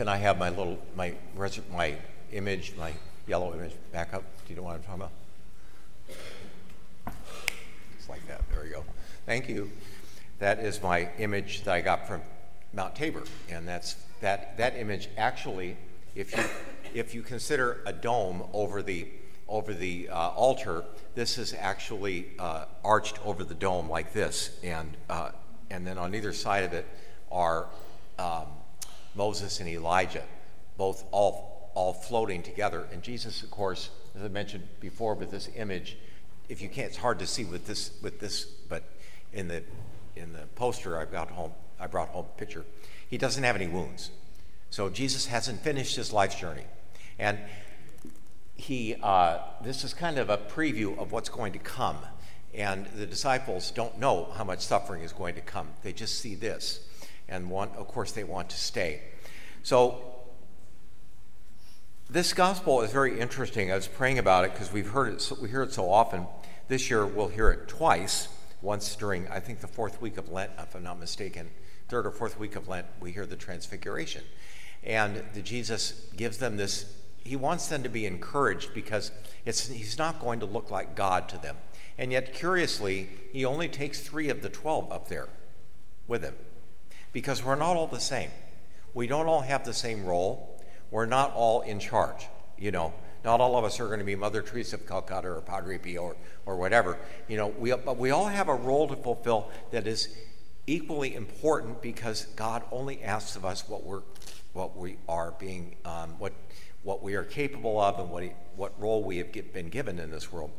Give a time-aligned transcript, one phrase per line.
[0.00, 1.12] Can I have my little, my,
[1.70, 1.94] my
[2.32, 2.90] image, my
[3.26, 4.22] yellow image back up?
[4.46, 5.12] Do you know what I'm talking about?
[7.98, 8.40] It's like that.
[8.50, 8.82] There we go.
[9.26, 9.70] Thank you.
[10.38, 12.22] That is my image that I got from
[12.72, 14.56] Mount Tabor, and that's that.
[14.56, 15.76] That image actually,
[16.14, 16.44] if you
[16.94, 19.06] if you consider a dome over the
[19.48, 20.82] over the uh, altar,
[21.14, 25.32] this is actually uh, arched over the dome like this, and uh,
[25.70, 26.86] and then on either side of it
[27.30, 27.66] are
[28.18, 28.46] um,
[29.14, 30.24] Moses and Elijah,
[30.76, 32.86] both all all floating together.
[32.92, 35.96] And Jesus, of course, as I mentioned before, with this image,
[36.48, 38.82] if you can't, it's hard to see with this with this, but
[39.32, 39.62] in the
[40.16, 42.64] in the poster I got home, I brought home picture.
[43.08, 44.10] He doesn't have any wounds,
[44.70, 46.64] so Jesus hasn't finished his life's journey,
[47.18, 47.38] and
[48.56, 48.96] he.
[49.02, 51.98] Uh, this is kind of a preview of what's going to come,
[52.52, 55.68] and the disciples don't know how much suffering is going to come.
[55.82, 56.80] They just see this,
[57.30, 59.00] and want, of course, they want to stay.
[59.62, 60.04] So.
[62.12, 63.70] This gospel is very interesting.
[63.70, 65.20] I was praying about it because we've heard it.
[65.20, 66.26] So, we hear it so often.
[66.66, 68.26] This year we'll hear it twice
[68.62, 71.50] once during, I think, the fourth week of Lent, if I'm not mistaken,
[71.88, 74.22] third or fourth week of Lent, we hear the Transfiguration.
[74.82, 76.92] And the Jesus gives them this,
[77.24, 79.12] he wants them to be encouraged because
[79.44, 81.56] it's, he's not going to look like God to them.
[81.98, 85.28] And yet, curiously, he only takes three of the 12 up there
[86.06, 86.34] with him
[87.12, 88.30] because we're not all the same.
[88.94, 90.60] We don't all have the same role.
[90.90, 92.26] We're not all in charge,
[92.58, 92.92] you know.
[93.22, 96.02] Not all of us are going to be Mother Teresa of Calcutta or Padre Pio
[96.02, 96.16] or,
[96.46, 96.96] or whatever.
[97.28, 100.08] You know, we, but we all have a role to fulfill that is
[100.66, 104.02] equally important because God only asks of us what we're,
[104.52, 106.32] what we are being, um, what,
[106.82, 109.98] what we are capable of, and what, he, what role we have get, been given
[109.98, 110.50] in this world.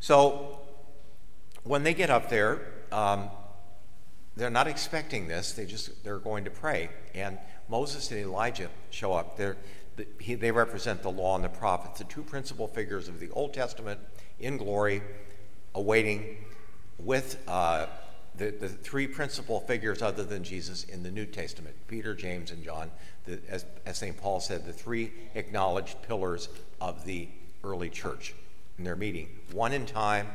[0.00, 0.60] So
[1.64, 2.60] when they get up there,
[2.90, 3.30] um,
[4.38, 5.52] they're not expecting this.
[5.52, 9.36] They just they're going to pray, and Moses and Elijah show up.
[9.36, 9.56] They're
[10.20, 13.54] he, they represent the law and the prophets, the two principal figures of the Old
[13.54, 14.00] Testament
[14.38, 15.02] in glory,
[15.74, 16.36] awaiting
[16.98, 17.86] with uh,
[18.36, 22.62] the, the three principal figures other than Jesus in the New Testament Peter, James, and
[22.64, 22.90] John.
[23.24, 24.16] The, as, as St.
[24.16, 26.48] Paul said, the three acknowledged pillars
[26.80, 27.28] of the
[27.64, 28.34] early church
[28.78, 30.28] in their meeting one in time,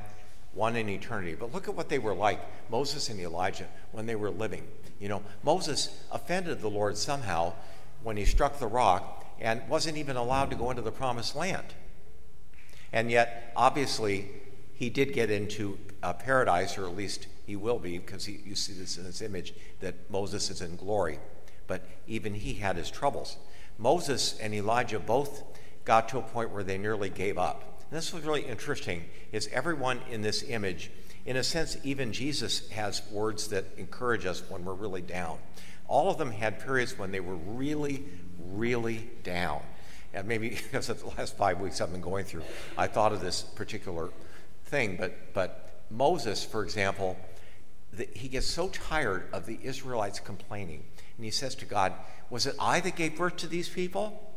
[0.53, 1.35] one in eternity.
[1.39, 4.63] But look at what they were like, Moses and Elijah, when they were living.
[4.99, 7.53] You know, Moses offended the Lord somehow
[8.03, 11.65] when he struck the rock and wasn't even allowed to go into the promised land.
[12.91, 14.29] And yet, obviously,
[14.73, 15.77] he did get into
[16.19, 19.53] paradise, or at least he will be, because he, you see this in this image
[19.79, 21.19] that Moses is in glory.
[21.65, 23.37] But even he had his troubles.
[23.77, 25.43] Moses and Elijah both
[25.85, 27.72] got to a point where they nearly gave up.
[27.93, 30.89] This was really interesting, is everyone in this image,
[31.27, 35.37] in a sense, even Jesus has words that encourage us when we're really down.
[35.87, 38.03] All of them had periods when they were really,
[38.39, 39.61] really down.
[40.11, 42.41] And maybe because of the last five weeks I've been going through,
[42.79, 44.09] I thought of this particular
[44.65, 44.97] thing.
[44.97, 47.15] But, but Moses, for example,
[47.91, 50.83] the, he gets so tired of the Israelites complaining.
[51.17, 51.93] And he says to God,
[52.31, 54.33] Was it I that gave birth to these people?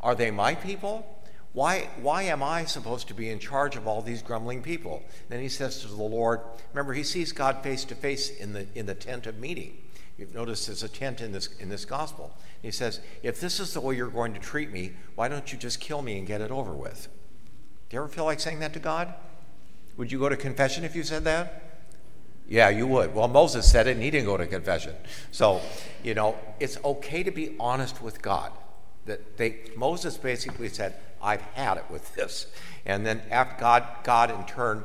[0.00, 1.04] Are they my people?
[1.52, 5.02] Why, why am I supposed to be in charge of all these grumbling people?
[5.28, 6.40] Then he says to the Lord,
[6.72, 9.76] remember, he sees God face to face in the, in the tent of meeting.
[10.16, 12.34] You've noticed there's a tent in this, in this gospel.
[12.62, 15.58] He says, If this is the way you're going to treat me, why don't you
[15.58, 17.08] just kill me and get it over with?
[17.88, 19.12] Do you ever feel like saying that to God?
[19.96, 21.72] Would you go to confession if you said that?
[22.48, 23.14] Yeah, you would.
[23.14, 24.94] Well, Moses said it and he didn't go to confession.
[25.30, 25.60] So,
[26.02, 28.52] you know, it's okay to be honest with God.
[29.06, 32.46] That they Moses basically said, I've had it with this.
[32.84, 34.84] And then after God, God in turn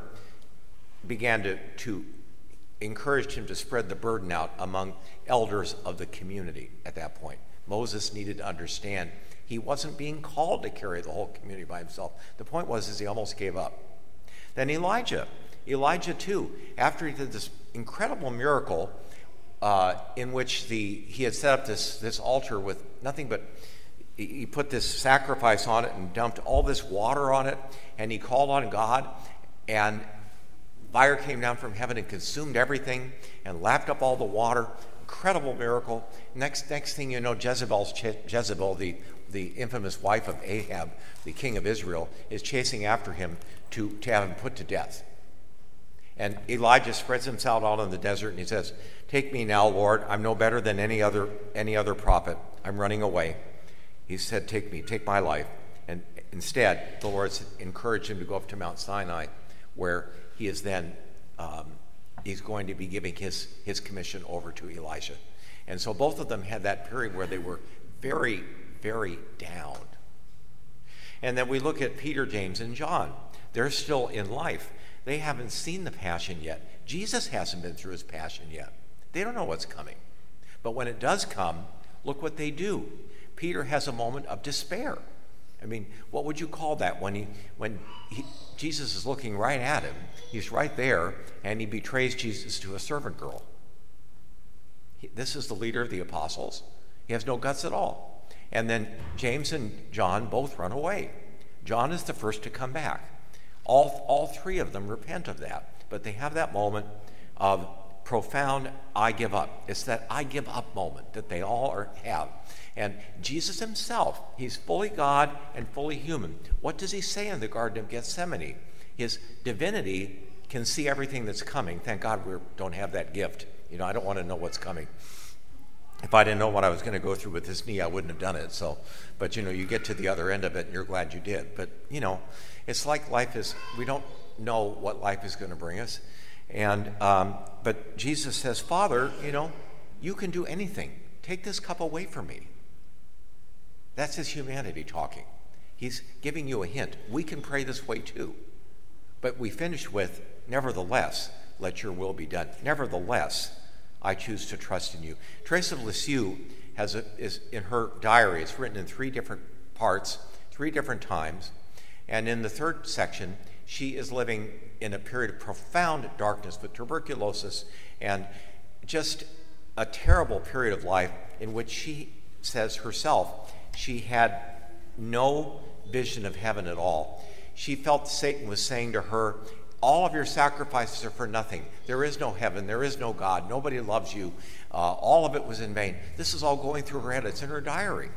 [1.07, 2.05] began to, to
[2.81, 4.93] encouraged him to spread the burden out among
[5.27, 7.39] elders of the community at that point.
[7.67, 9.11] Moses needed to understand
[9.45, 12.11] he wasn't being called to carry the whole community by himself.
[12.37, 13.81] The point was is he almost gave up.
[14.55, 15.27] Then Elijah,
[15.67, 18.91] Elijah too, after he did this incredible miracle
[19.61, 23.41] uh, in which the he had set up this this altar with nothing but
[24.17, 27.57] he put this sacrifice on it and dumped all this water on it,
[27.97, 29.07] and he called on God,
[29.67, 30.01] and
[30.91, 33.11] Fire came down from heaven and consumed everything
[33.45, 34.67] and lapped up all the water.
[35.01, 36.07] Incredible miracle.
[36.33, 37.93] Next, next thing you know, Jezebel's
[38.27, 38.95] Jezebel, the,
[39.29, 40.89] the infamous wife of Ahab,
[41.23, 43.37] the king of Israel, is chasing after him
[43.71, 45.03] to, to have him put to death.
[46.17, 48.73] And Elijah spreads himself out in the desert and he says,
[49.07, 50.03] Take me now, Lord.
[50.09, 52.37] I'm no better than any other, any other prophet.
[52.65, 53.35] I'm running away.
[54.07, 55.47] He said, Take me, take my life.
[55.87, 56.01] And
[56.31, 59.27] instead, the Lord encouraged him to go up to Mount Sinai,
[59.75, 60.95] where he is then
[61.39, 61.65] um,
[62.23, 65.13] he's going to be giving his, his commission over to Elisha.
[65.67, 67.59] And so both of them had that period where they were
[68.01, 68.43] very,
[68.81, 69.79] very down.
[71.21, 73.13] And then we look at Peter, James, and John.
[73.53, 74.71] They're still in life.
[75.05, 76.85] They haven't seen the passion yet.
[76.85, 78.73] Jesus hasn't been through his passion yet.
[79.13, 79.95] They don't know what's coming.
[80.63, 81.65] But when it does come,
[82.03, 82.85] look what they do.
[83.37, 84.97] Peter has a moment of despair.
[85.63, 87.79] I mean, what would you call that when he when
[88.11, 88.25] he,
[88.57, 89.95] Jesus is looking right at him?
[90.29, 93.43] He's right there, and he betrays Jesus to a servant girl.
[94.97, 96.63] He, this is the leader of the apostles.
[97.07, 98.27] He has no guts at all.
[98.51, 101.11] And then James and John both run away.
[101.63, 103.11] John is the first to come back.
[103.65, 106.85] All, all three of them repent of that, but they have that moment
[107.35, 107.67] of
[108.07, 109.65] profound I give up.
[109.67, 112.29] It's that I give up moment that they all are, have.
[112.77, 116.39] And Jesus himself, he's fully God and fully human.
[116.61, 118.55] What does he say in the Garden of Gethsemane?
[118.95, 121.81] His divinity can see everything that's coming.
[121.81, 123.45] Thank God we don't have that gift.
[123.69, 124.87] You know, I don't want to know what's coming.
[126.01, 127.87] If I didn't know what I was going to go through with this knee, I
[127.87, 128.53] wouldn't have done it.
[128.53, 128.77] So,
[129.19, 131.19] but you know, you get to the other end of it and you're glad you
[131.19, 131.55] did.
[131.57, 132.21] But, you know,
[132.67, 134.05] it's like life is, we don't
[134.39, 135.99] know what life is going to bring us.
[136.49, 139.51] And, um, but Jesus says, Father, you know,
[140.01, 140.91] you can do anything.
[141.21, 142.47] Take this cup away from me.
[143.95, 145.25] That's his humanity talking.
[145.75, 146.95] He's giving you a hint.
[147.09, 148.35] We can pray this way too.
[149.21, 152.49] But we finish with, nevertheless, let your will be done.
[152.63, 153.59] Nevertheless,
[154.01, 155.17] I choose to trust in you.
[155.43, 156.37] Teresa of Lisieux
[156.75, 158.43] has a, is in her diary.
[158.43, 159.41] It's written in three different
[159.73, 160.19] parts,
[160.51, 161.51] three different times.
[162.07, 164.49] And in the third section, she is living
[164.81, 167.65] in a period of profound darkness with tuberculosis
[168.01, 168.25] and
[168.85, 169.25] just
[169.77, 174.41] a terrible period of life in which she says herself she had
[174.97, 175.59] no
[175.91, 177.23] vision of heaven at all.
[177.53, 179.35] She felt Satan was saying to her,
[179.81, 181.65] All of your sacrifices are for nothing.
[181.85, 182.65] There is no heaven.
[182.65, 183.49] There is no God.
[183.49, 184.33] Nobody loves you.
[184.71, 185.95] Uh, all of it was in vain.
[186.15, 187.25] This is all going through her head.
[187.25, 188.09] It's in her diary.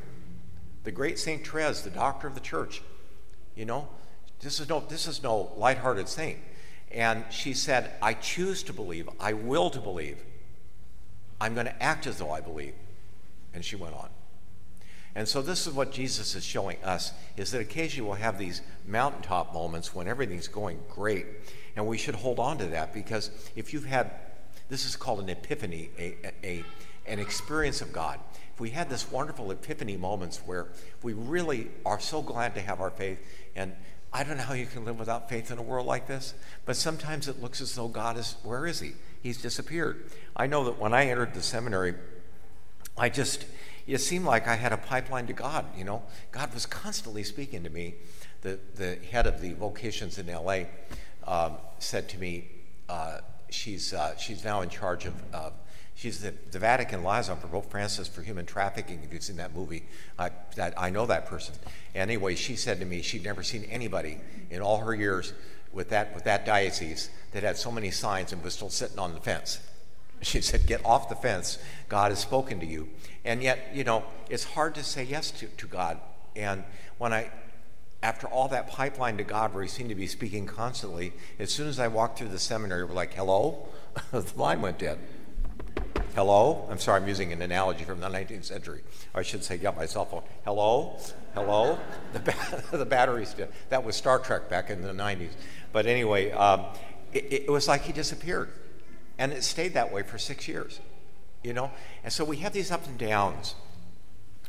[0.85, 2.83] The great Saint Therese, the doctor of the church,
[3.55, 3.89] you know,
[4.41, 6.39] this is no, this is no lighthearted saint.
[6.91, 9.09] And she said, I choose to believe.
[9.21, 10.19] I will to believe.
[11.41, 12.75] I'm going to act as though I believe.
[13.55, 14.09] And she went on.
[15.15, 18.63] And so this is what Jesus is showing us is that occasionally we'll have these
[18.87, 21.27] mountaintop moments when everything's going great.
[21.77, 24.11] And we should hold on to that because if you've had
[24.71, 26.65] this is called an epiphany, a, a,
[27.07, 28.21] an experience of God.
[28.55, 30.69] If we had this wonderful epiphany moments where
[31.03, 33.19] we really are so glad to have our faith
[33.57, 33.75] and
[34.13, 36.35] I don't know how you can live without faith in a world like this,
[36.65, 38.93] but sometimes it looks as though God is, where is He?
[39.23, 40.11] He's disappeared.
[40.37, 41.95] I know that when I entered the seminary,
[42.97, 43.45] I just,
[43.87, 46.03] it seemed like I had a pipeline to God, you know.
[46.33, 47.95] God was constantly speaking to me.
[48.43, 50.63] The, the head of the vocations in LA
[51.27, 52.49] um, said to me,
[52.89, 53.19] uh,
[53.51, 55.51] she's, uh, she's now in charge of, uh,
[55.95, 59.03] She's the, the Vatican liaison for Pope Francis for human trafficking.
[59.05, 59.85] If you've seen that movie,
[60.19, 61.55] I, that, I know that person.
[61.95, 64.19] Anyway, she said to me she'd never seen anybody
[64.51, 65.35] in all her years
[65.73, 69.15] with that, with that diocese that had so many signs and was still sitting on
[69.15, 69.61] the fence.
[70.23, 71.59] She said, Get off the fence.
[71.89, 72.89] God has spoken to you.
[73.25, 75.99] And yet, you know, it's hard to say yes to, to God.
[76.37, 76.65] And
[76.99, 77.31] when I,
[78.03, 81.69] after all that pipeline to God where He seemed to be speaking constantly, as soon
[81.69, 83.69] as I walked through the seminary, we're like, Hello?
[84.13, 84.99] the line went dead.
[86.21, 86.67] Hello?
[86.69, 88.83] I'm sorry, I'm using an analogy from the 19th century.
[89.15, 90.23] I should say, yeah, my cell phone.
[90.45, 90.99] Hello?
[91.33, 91.79] Hello?
[92.13, 93.49] The, ba- the.
[93.71, 95.31] That was Star Trek back in the 90s.
[95.73, 96.67] But anyway, um,
[97.15, 98.51] it, it was like he disappeared.
[99.17, 100.81] And it stayed that way for six years,
[101.43, 101.71] you know?
[102.05, 103.55] And so we have these ups and downs.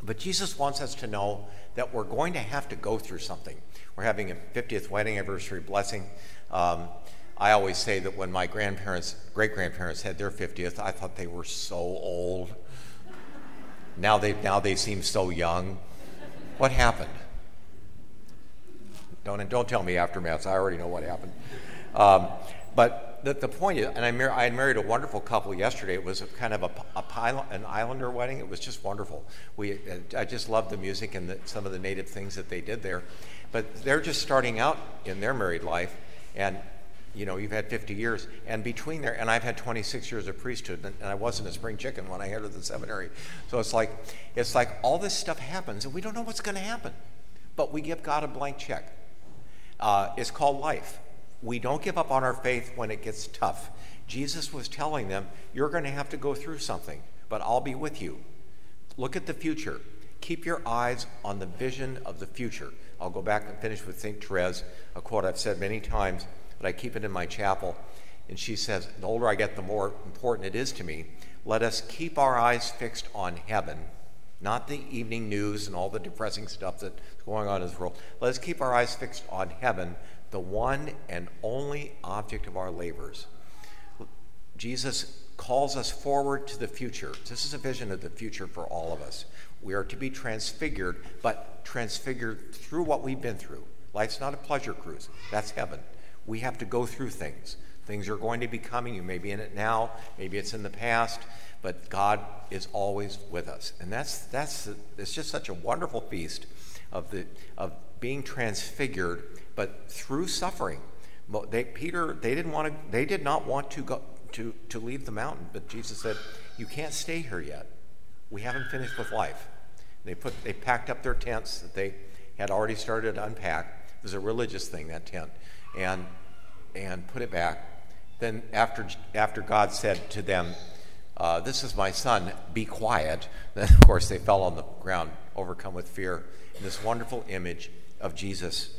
[0.04, 3.56] But Jesus wants us to know that we're going to have to go through something.
[3.96, 6.10] We're having a 50th wedding anniversary blessing.
[6.51, 6.90] Um,
[7.42, 11.26] I always say that when my grandparents, great grandparents, had their 50th, I thought they
[11.26, 12.54] were so old.
[13.98, 15.80] Now they, now they seem so young.
[16.60, 17.10] What happened?
[19.24, 20.46] Don't, don't tell me aftermaths.
[20.46, 21.32] I already know what happened.
[21.96, 22.28] Um,
[22.76, 25.96] but the, the point is, and I, mar- I married a wonderful couple yesterday.
[25.96, 28.38] It was kind of a, a pilot, an islander wedding.
[28.38, 29.26] It was just wonderful.
[29.58, 29.80] We,
[30.16, 32.84] I just loved the music and the, some of the native things that they did
[32.84, 33.02] there.
[33.52, 35.96] But they're just starting out in their married life,
[36.36, 36.60] and
[37.13, 38.27] you know, you've had 50 years.
[38.48, 41.77] And between there, and I've had 26 years of priesthood, and I wasn't a spring
[41.77, 43.10] chicken when I entered the seminary.
[43.50, 43.91] So it's like,
[44.36, 46.94] it's like all this stuff happens, and we don't know what's going to happen.
[47.56, 48.96] But we give God a blank check.
[49.80, 51.00] Uh, it's called life.
[51.44, 53.72] We don't give up on our faith when it gets tough.
[54.08, 57.75] Jesus was telling them, You're going to have to go through something, but I'll be
[57.75, 58.20] with you.
[58.96, 59.82] Look at the future.
[60.22, 62.72] Keep your eyes on the vision of the future.
[63.00, 64.24] I'll go back and finish with St.
[64.24, 64.63] Therese,
[64.96, 66.25] a quote I've said many times
[66.62, 67.75] but I keep it in my chapel.
[68.30, 71.06] And she says, The older I get, the more important it is to me.
[71.44, 73.80] Let us keep our eyes fixed on heaven
[74.41, 77.98] not the evening news and all the depressing stuff that's going on in this world.
[78.20, 79.96] Let us keep our eyes fixed on heaven,
[80.32, 83.27] the one and only object of our labors.
[84.58, 87.13] Jesus calls us forward to the future.
[87.27, 89.25] This is a vision of the future for all of us.
[89.62, 93.63] We are to be transfigured, but transfigured through what we've been through.
[93.94, 95.80] Life's not a pleasure cruise, that's heaven.
[96.25, 97.58] We have to go through things.
[97.86, 98.96] Things are going to be coming.
[98.96, 101.20] You may be in it now, maybe it's in the past,
[101.62, 103.74] but God is always with us.
[103.80, 106.46] And that's, that's it's just such a wonderful feast
[106.92, 107.25] of, the,
[107.58, 109.24] of being transfigured,
[109.56, 110.80] but through suffering.
[111.50, 114.01] They, Peter, they didn't want to, they did not want to go
[114.34, 116.18] to, to leave the mountain, but Jesus said,
[116.58, 117.68] You can't stay here yet.
[118.30, 119.48] We haven't finished with life.
[120.04, 121.94] They put they packed up their tents that they
[122.38, 123.90] had already started to unpack.
[123.98, 125.30] It was a religious thing, that tent.
[125.78, 126.06] And
[126.75, 127.68] and put it back.
[128.20, 130.54] Then after after God said to them,
[131.18, 133.28] uh, This is my son, be quiet.
[133.54, 136.24] Then, of course, they fell on the ground, overcome with fear.
[136.56, 138.74] And this wonderful image of Jesus,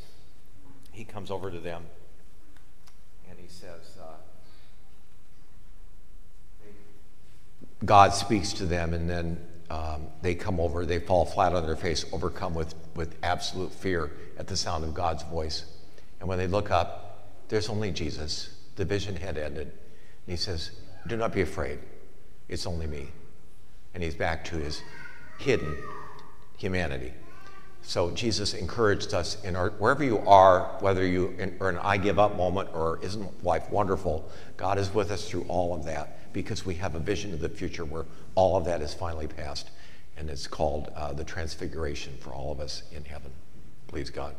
[0.93, 1.85] he comes over to them
[3.29, 4.15] and he says, uh,
[7.85, 11.77] God speaks to them, and then um, they come over, they fall flat on their
[11.77, 15.65] face, overcome with, with absolute fear at the sound of God's voice.
[16.23, 18.55] And when they look up, there's only Jesus.
[18.77, 19.67] The vision had ended.
[19.67, 20.71] And he says,
[21.09, 21.81] Do not be afraid.
[22.49, 23.09] It's only me.
[23.93, 24.83] And he's back to his
[25.41, 25.77] hidden
[26.57, 27.13] humanity.
[27.83, 32.21] So Jesus encouraged us in our, wherever you are, whether you in, an I give
[32.21, 36.65] up moment or isn't life wonderful, God is with us through all of that because
[36.65, 39.71] we have a vision of the future where all of that is finally past.
[40.17, 43.33] And it's called uh, the transfiguration for all of us in heaven.
[43.89, 44.37] Please God.